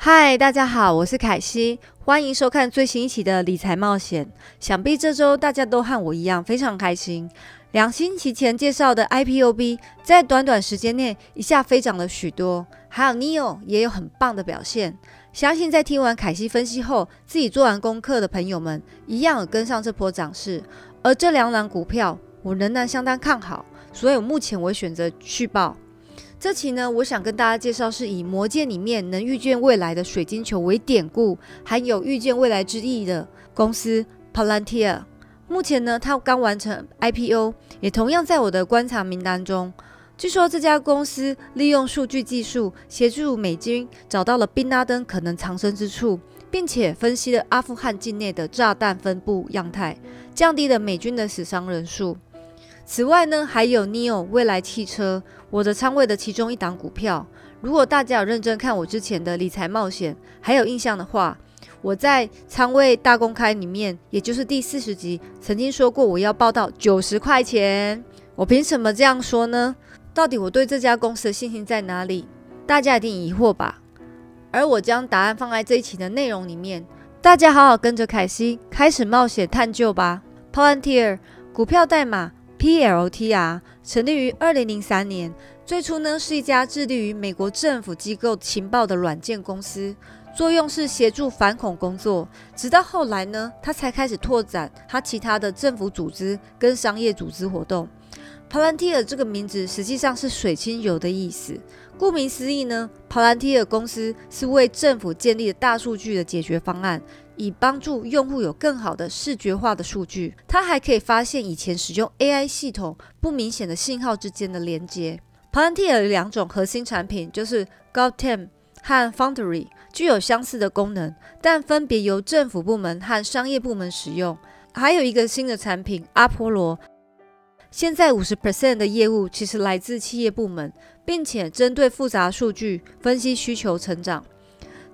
[0.00, 4.30] 嗨，大家好，我是凯西，欢迎收看最新一期的理财冒险。
[4.60, 7.28] 想必这周大家都和我一样非常开心。
[7.72, 14.96] 两星期前介绍的 IPOB 在短短时间内一下飞涨了许多，还有 NEO 也有很棒的表现。
[15.32, 20.62] 相信在听完凯西分析后，自己做完功课的朋友们一样有跟上这波涨势。
[21.02, 25.76] 而这两档股票我仍然相当看好，所以我目前我选择续报。
[26.40, 35.02] 这期呢，我想跟大家介绍是以魔戒里面能预见未来的水晶球为典故，含有预见未来之意的公司 Palantir。
[35.48, 39.72] 目前呢，它刚完成 IPO，也同样在我的观察名单中。
[40.16, 46.20] 据说这家公司利用数据技术协助美军找到了宾拉登可能藏身之处，
[46.52, 49.98] 并且分析了阿富汗境内的炸弹分布样态，
[50.36, 52.16] 降低了美军的死伤人数。
[52.90, 57.26] 此外呢，还有 NEO 未来汽车，我的仓位的其中一档股票。
[57.60, 61.36] 如果大家有认真看我之前的理财冒险，还有印象的话，
[61.82, 68.02] 我在仓位大公开里面，也就是第四十集，曾经说过我要报到九十块钱。
[68.34, 69.76] 我凭什么这样说呢？
[70.14, 72.26] 到底我对这家公司的信心在哪里？
[72.66, 73.82] 大家一定疑惑吧？
[74.50, 76.86] 而我将答案放在这一期的内容里面，
[77.20, 80.22] 大家好好跟着凯西开始冒险探究吧。
[80.50, 81.18] Palantir
[81.52, 82.32] 股票代码。
[82.58, 85.32] PLTR 成立于二零零三年，
[85.64, 89.94] 最初呢是一家致力于美国政府机构情报的软件公司，
[90.36, 92.28] 作用是协助反恐工作。
[92.56, 97.88] 直到后来呢，它才开始拓展它其他的政府组织跟商业组织活动。
[98.50, 101.56] Palantir 这个名字实际上是水清油的意思。
[101.96, 107.00] 顾名思义呢，Palantir 公司是为政府建立的大数据的解决方案。
[107.38, 115.20] 以帮助用户有更好的视觉化的数据，它还可以发现以前使用 AI 系统不明显的信号之间的连接。
[115.52, 118.48] Palantir 有两种核心产品，就是 Gotem
[118.82, 124.36] 和 Foundry，具有相似的功能，但分别由政府部门和商业部门使用。
[124.74, 126.78] 还有一个新的产品阿波罗，
[127.70, 130.72] 现在五十 percent 的业务其实来自企业部门，
[131.04, 134.24] 并且针对复杂数据分析需求成长。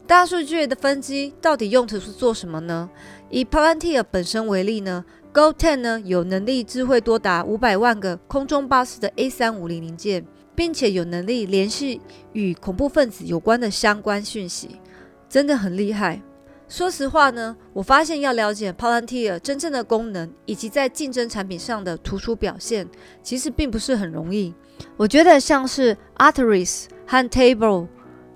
[0.06, 2.90] 大数据的分析到底用途是做什么呢？
[3.30, 12.02] 以 Palantir 本身为例呢，GoTen 呢有能力智慧多达五百万个空中巴士的 A 三五零零件，并且有能力联系
[12.34, 14.78] 与恐怖分子有关的相关讯息，
[15.26, 16.20] 真的很厉害。
[16.68, 22.86] 说实话呢，我发现要了解 Palantir 真正的功能以及在竞争产品上的突出表现，
[23.22, 24.54] 其实并不是很容易。
[24.98, 27.88] 我觉得像是 Arteris 和 Table。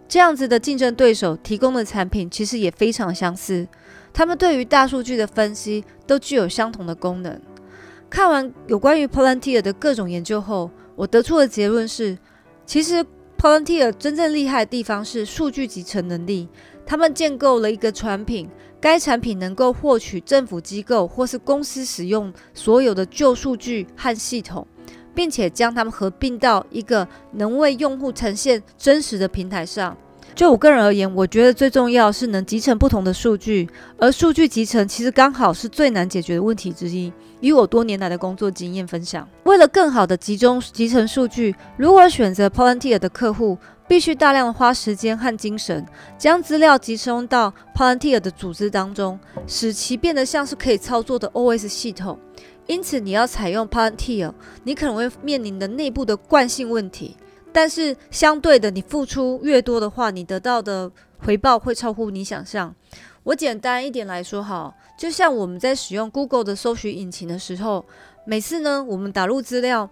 [0.09, 3.69] 这样子的竞争对手提供的产品其实也非常相似，
[4.13, 7.39] 他们对于大数据的分析都具有相同的功能。
[8.09, 12.17] 看完有关于 Palantir 的各种研究后，我得出的结论是，
[12.65, 13.05] 其实
[13.37, 16.49] Palantir 真正厉害的地方是数据集成能力。
[16.87, 18.49] 他们建构了一个产品，
[18.81, 24.67] 该产品能够获取政府机构或是公司使用所有的旧数据和系统。
[25.19, 29.97] 并且将它们合并到一个能为用户呈现真实的平台上。
[30.33, 33.69] 就我个人而言，我觉得最重要是能集成不同的数据，
[33.99, 37.13] 而数据集成其实刚好是最难解决的问题之一。
[37.41, 43.59] 以我多年来的工作经验分享，为了更好的集中集成数据，如果选择 Palantir 的客户，
[43.89, 45.85] 必须大量花时间和精神，
[46.17, 49.19] 将资料集中到 Palantir 的组织当中，
[49.49, 52.17] 使其变得像是可以操作的 OS 系统。
[52.69, 54.33] 因此，你要采用 Palantir，
[54.65, 57.17] 你可能会面临的内部的惯性问题。
[57.51, 62.73] 但是，相对的，你付出越多的话，你得到的回报会超乎你想象。
[63.25, 67.87] 我简单一点来说，哈，就像我们在使用 Google 的搜寻引擎的时候，
[68.27, 69.89] 每次呢，我们打入资料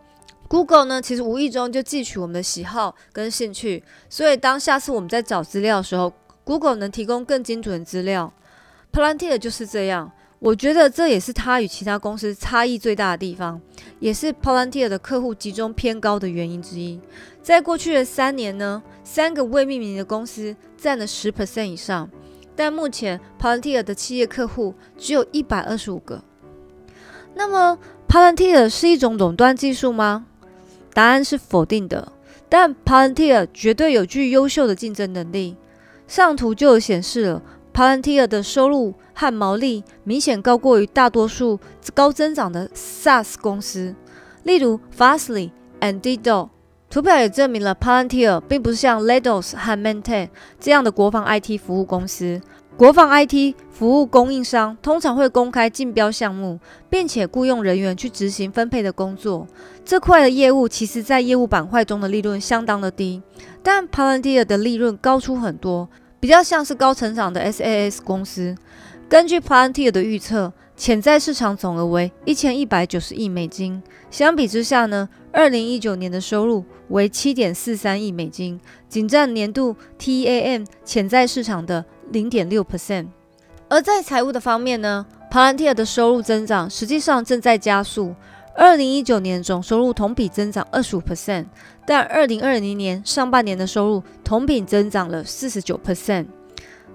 [0.46, 3.82] ，Google 呢，其实无意中就记取我们的喜好跟兴趣。
[4.10, 6.12] 所以，当下次我们在找资料的时候
[6.44, 8.30] ，Google 能提供更精准的资料。
[8.92, 10.12] Palantir 就是这样。
[10.38, 13.60] 我觉得这也是它与其他公司差异最大的地方，
[13.98, 17.00] 也是 Palantir 的客户集中偏高的原因之一。
[17.42, 22.10] 在过去的三年呢，三个未命名的公司占了十 percent 以上，
[22.54, 26.22] 但目前 Palantir 的企业客户只有一百二十五个。
[27.34, 30.26] 那么，Palantir 是一种垄断技术吗？
[30.92, 32.12] 答案是否定的。
[32.48, 35.56] 但 Palantir 绝对有具优秀的竞争能力。
[36.06, 37.42] 上图就有显示了。
[37.76, 41.60] Palantir 的收入和毛利明显高过于大多数
[41.92, 43.94] 高增长的 SaaS 公司，
[44.44, 45.50] 例如 Fastly
[45.80, 46.48] and Dido。
[46.88, 52.40] 图表也证明了 Palantir 并不是像 Lados 和 Maintain 这样的国防 IT 服务公司。
[52.78, 56.58] 国防 IT 服务供应商通常会公开竞标项目，
[56.88, 59.46] 并且雇佣人员去执行分配的工作。
[59.84, 63.20] 这块的业务其实在业务板块中的利润相当的低，
[63.62, 65.90] 但 Palantir 的利润高出很多。
[66.18, 68.54] 比较像是高成长的 SaaS 公司。
[69.08, 73.82] 根据 Palantir 的预测，潜在市场总额为一千一百九十亿美金。
[74.10, 83.06] 相比之下呢，二零一九年的收入为七点四三亿美金，仅占年度 TAM 潜在市场的零点六 percent。
[83.68, 88.14] 而在财务的方面呢，Palantir 的收入增长实际上正在加速。
[88.58, 91.44] 二零一九年总收入同比增长二十五 percent，
[91.86, 96.26] 但二零二零年上半年的收入同比增长了四十九 percent。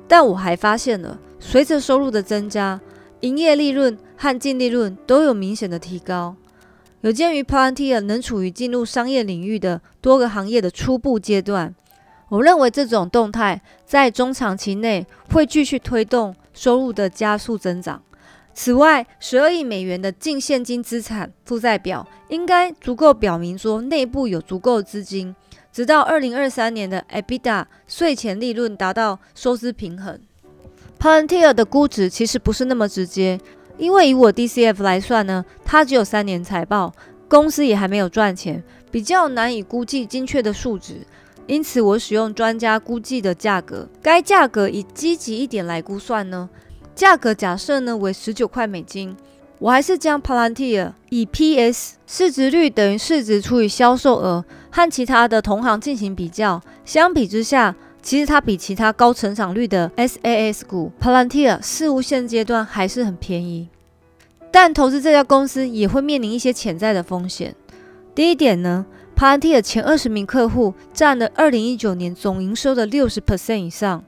[0.07, 2.79] 但我还发现了，随着收入的增加，
[3.21, 6.35] 营业利润和净利润都有明显的提高。
[6.99, 11.73] 有鉴于 Palantir 能处于进入商业领域的多个行业的初步阶段，
[12.29, 18.03] 我认为这种动态在中长期内会继续推动收入的加速增长。
[18.63, 25.35] 此外，十二亿美元的净现金资产负债表应该足够表明说内部有足够资金，
[25.73, 30.19] 直到二零二三年的 EBITDA 税前利润达到收支平衡。
[30.99, 33.39] Palantir 的估值其实不是那么直接，
[33.79, 36.93] 因为以我 DCF 来算呢，它只有三年财报，
[37.27, 40.97] 公司也还没有赚钱，比较难以估计精确的数值。
[41.47, 46.47] 因此，我使用专家估计的价格，该价格以积极一点来估算呢。
[46.95, 49.15] 价格假设呢为十九块美金，
[49.59, 56.61] 我还是将 Palantir 以 P/S 市值率等于市值除以销售额和其他的同行进行比较。
[56.85, 63.69] 相比之下，其实它比其他高成长率的 SaaS 股 Palantir 事务现阶段还是很便宜。
[64.51, 67.55] 但投资这家公司也会面临一些潜在的风险。
[68.13, 68.85] 第一点呢
[69.15, 74.03] ，Palantir 前二十名客户占了二零一九年总营收的六十 percent 以上。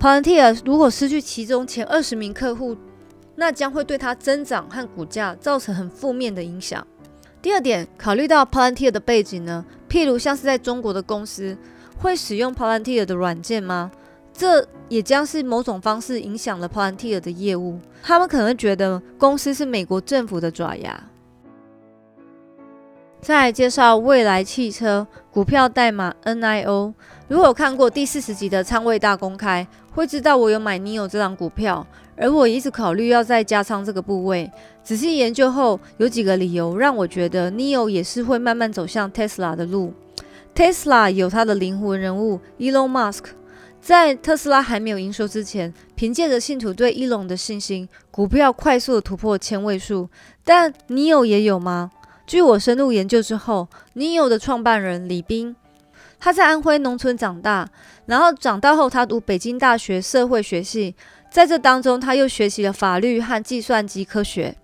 [0.00, 2.74] Palantir 如果失去其中前二十名客户，
[3.34, 6.84] 那将会对它增长和股价造成很负面的影响。
[7.42, 11.54] 第二点，考虑到 Palantir 的背景呢，譬如像是在中国的公司
[11.98, 13.90] 会使用 Palantir 的软件吗？
[14.32, 17.78] 这也将是某种方式影响了 Palantir 的业务。
[18.02, 21.09] 他们可能觉得公司是美国政府的爪牙。
[23.22, 26.94] 再来介绍未来汽车股票代码 NIO。
[27.28, 29.66] 如果看过第四十集的仓位大公开。
[29.92, 31.84] 会知道我有买 NIO 这张股票，
[32.16, 34.48] 而我一直考虑要再加仓这个部位。
[34.84, 39.92] 仔细研究后，有几个理由让我觉得 NIO 也是会慢慢走向 Tesla 的路。
[40.54, 43.24] Tesla 有它的灵魂人物 Elon Musk，
[43.80, 50.08] 在特斯拉还没有营收之前，凭借着信徒对 Elon 的信心，股票快速的突破千位数。
[50.44, 51.90] 但 NIO 也有吗？
[52.30, 53.66] 据我深入研究之后
[53.96, 55.56] ，Neo 的创办人李斌。
[56.20, 57.68] 他在安徽农村长大，
[58.06, 60.94] 然后长大后他读北京大学社会学系，
[61.28, 64.56] 在这当中他又学习了法律和计算机科学，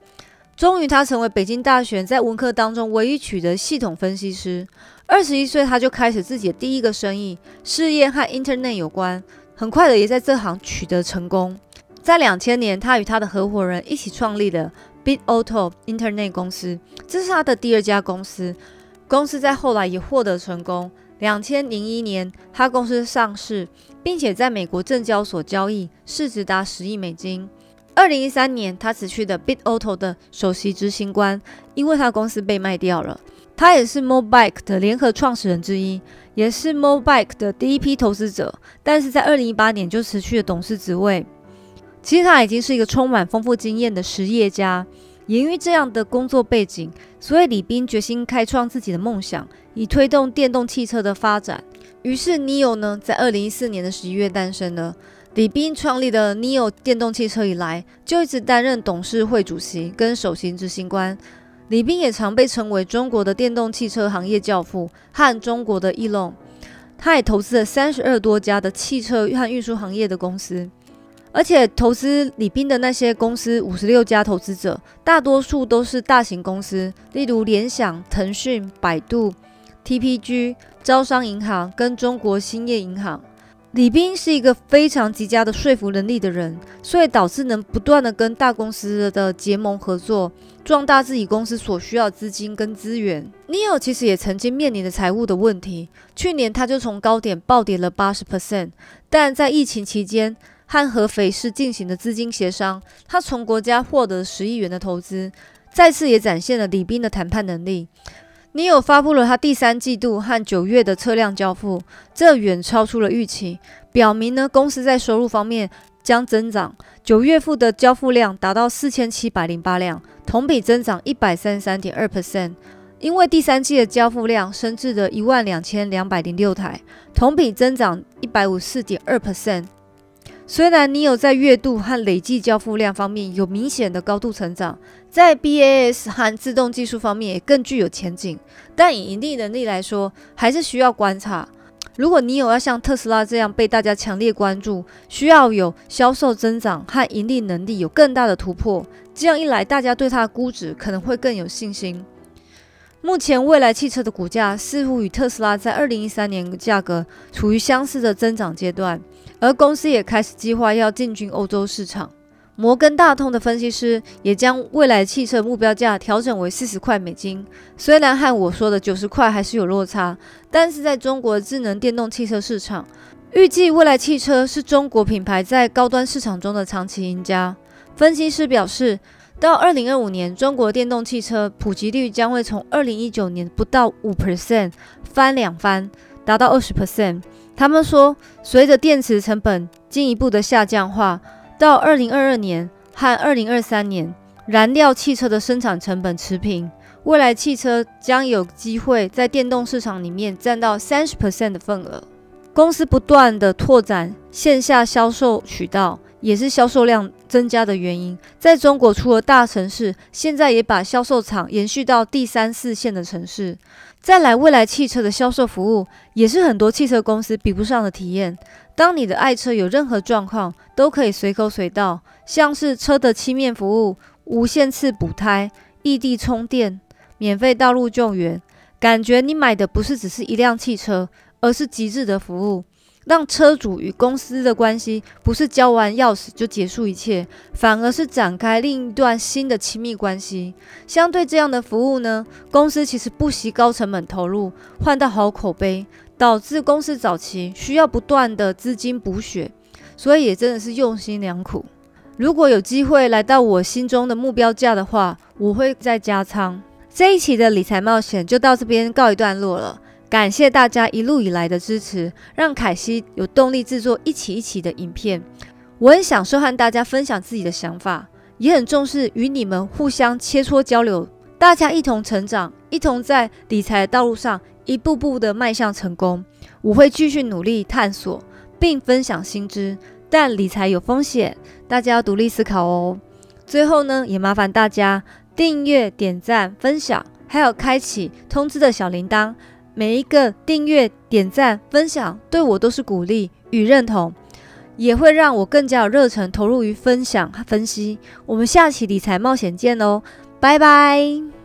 [0.56, 4.64] 终于他成为北京大学在文科当中唯一取得系统分析师。
[5.06, 9.20] 二十一岁他就开始自己的第一个生意，事业和 Internet 有关，
[9.56, 11.58] 很快的也在这行取得成功。
[12.00, 14.70] 在两千年，他与他的合伙人一起创立了
[15.06, 16.76] BitAuto Internet 公司，
[17.06, 18.56] 这是他的第二家公司。
[19.06, 20.90] 公司在后来也获得成功。
[21.20, 23.68] 两千零一年，他公司上市，
[24.02, 27.48] 并且在美国证交所交易，市值达十亿美金。
[27.94, 31.40] 二零一三年，他辞去的 BitAuto 的首席执行官，
[31.74, 33.20] 因为他公司被卖掉了。
[33.56, 36.02] 他也是 Mobike 的联合创始人之一，
[36.34, 38.52] 也是 Mobike 的第一批投资者。
[38.82, 41.24] 但是在二零一八年就辞去了董事职位。
[42.06, 44.86] 其实他已经是一个充满丰富经验的实业家。
[45.26, 51.64] 源于这样的工作背景，所以李斌决心开创自己的梦想，以推动电动汽车的发展。
[52.02, 54.94] 于是，NIO 呢，在二零一四年的十一月诞生了。
[55.34, 61.18] 李斌创立的 NIO 电动汽车以来，就一直担任董事会主席跟首席执行官。
[61.70, 66.34] 李斌也常被称为中国的电动汽车行业教父和中国的 Elon。
[66.96, 70.70] 他也投资了三十二多家的汽车和运输行业的公司。
[71.36, 79.34] 而且投资李斌的那些公司，五十六家投资者，大多数都是大型公司，例如联想、腾讯、百度、
[79.84, 83.22] TPG、招商银行跟中国兴业银行。
[83.72, 90.32] 李斌是一个非常极佳的说服能力的人，所以导致能不断的跟大公司的结盟合作，
[90.64, 93.30] 壮大自己公司所需要的资金跟资源。
[93.48, 98.70] Neo 其实也曾经面临的财务的问题，去年他就从高点暴跌了八十 percent，
[99.10, 100.34] 但在疫情期间。
[100.66, 105.32] 和合肥市进行的资金协商，他从国家获得十亿元的投资，
[105.72, 107.88] 再次也展现了李斌的谈判能力。
[108.52, 111.82] 你有发布了他第三季度和九月的车辆交付，
[112.14, 113.58] 这远超出了预期，
[113.92, 115.68] 表明呢公司在收入方面
[116.02, 116.74] 将增长。
[117.04, 122.54] 九月份的交付量达到四千七百零八辆，同比增长一百三十三点二 percent。
[122.98, 126.80] 因为第三季的交付量升至了一万两千两百零六台，
[127.14, 129.66] 同比增长一百五四点二 percent。
[130.48, 134.78] 虽然你有在月度和累计交付量方面有明显的高度成长，
[135.10, 138.38] 在 BAS 和自动技术方面也更具有前景，
[138.76, 141.48] 但以盈利能力来说，还是需要观察。
[141.96, 152.04] 如果你有要像特斯拉这样被大家强烈关注，需要有销售增长和盈利能力有更大的突破，这样一来，大家对它的估值可能会更有信心。
[153.02, 159.00] 目前，未来汽车的股价似乎与特斯拉在二零一三年价格处于相似的增长阶段。
[159.38, 162.10] 而公司也开始计划要进军欧洲市场。
[162.56, 167.46] 摩根大通的分析师也将未来汽车目标价调整为四十块美金。
[167.76, 170.16] 虽然和我说的九十块还是有落差，
[170.50, 172.86] 但是在中国智能电动汽车市场，
[173.32, 177.54] 预计未来汽车是中国品牌在高端市场中的长期赢家。
[177.94, 178.98] 分析师表示，
[179.38, 184.72] 到二零二五年，中国电动汽车普及率将会从二零一九年不到五 percent
[185.04, 185.90] 翻两番，
[186.24, 187.22] 达到二十 percent。
[187.54, 191.20] 他们说，随着电池成本进一步的下降化，
[191.58, 194.14] 到二零二二年和二零二三年，
[194.46, 196.70] 燃料汽车的生产成本持平，
[197.04, 202.02] 未来汽车将有机会在电动市场里面占到三十 percent 的份额。
[202.54, 208.18] 公司不断的拓展线下销售渠道，也是销售量增加的原因。
[208.36, 213.56] 在中国，除了大城市，现在也把销售场延续到第三四线的城市。
[214.00, 218.36] 再来，未来汽车的销售服务也是很多汽车公司比不上的体验。
[218.74, 225.48] 当你的爱车有任何状况，都可以随口随到，像是车的漆面服务、无限次补胎、
[225.82, 226.80] 异地充电、
[227.18, 228.42] 免费道路救援，
[228.80, 232.64] 感觉你买的不是只是一辆汽车，而是极致的服务。
[233.06, 240.54] 让车主与公司的关系不是交完钥匙就结束一切，反而是展开另一段新的亲密关系。
[240.88, 244.50] 相对这样的服务呢，公司其实不惜高成本投入
[244.82, 245.86] 换到好口碑，
[246.18, 249.52] 导致公司早期需要不断的资金补血，
[249.96, 251.64] 所以也真的是用心良苦。
[252.16, 256.60] 如果有机会来到我心中的目标价的话，我会再加仓。
[256.92, 259.80] 这一期的理财冒险就到这边告一段落了。
[260.08, 265.20] 感谢大家一路以来的支持，让凯西有动力制作一期一期的影片。
[265.78, 268.08] 我很享受和大家分享自己的想法，
[268.38, 271.08] 也很重视与你们互相切磋交流，
[271.38, 276.24] 大家一同成长，一同在理财的道路上一步步的迈向成功。
[276.62, 278.22] 我会继续努力探索
[278.58, 279.76] 并分享新知，
[280.08, 281.36] 但理财有风险，
[281.66, 282.98] 大家要独立思考哦。
[283.44, 285.02] 最后呢，也麻烦大家
[285.34, 289.34] 订阅、点赞、分享，还有开启通知的小铃铛。
[289.78, 294.10] 每一个订阅、点赞、分享，对我都是鼓励与认同，
[294.78, 297.98] 也会让我更加有热忱投入于分享和分析。
[298.24, 300.02] 我们下期理财冒险见喽，
[300.40, 301.35] 拜拜。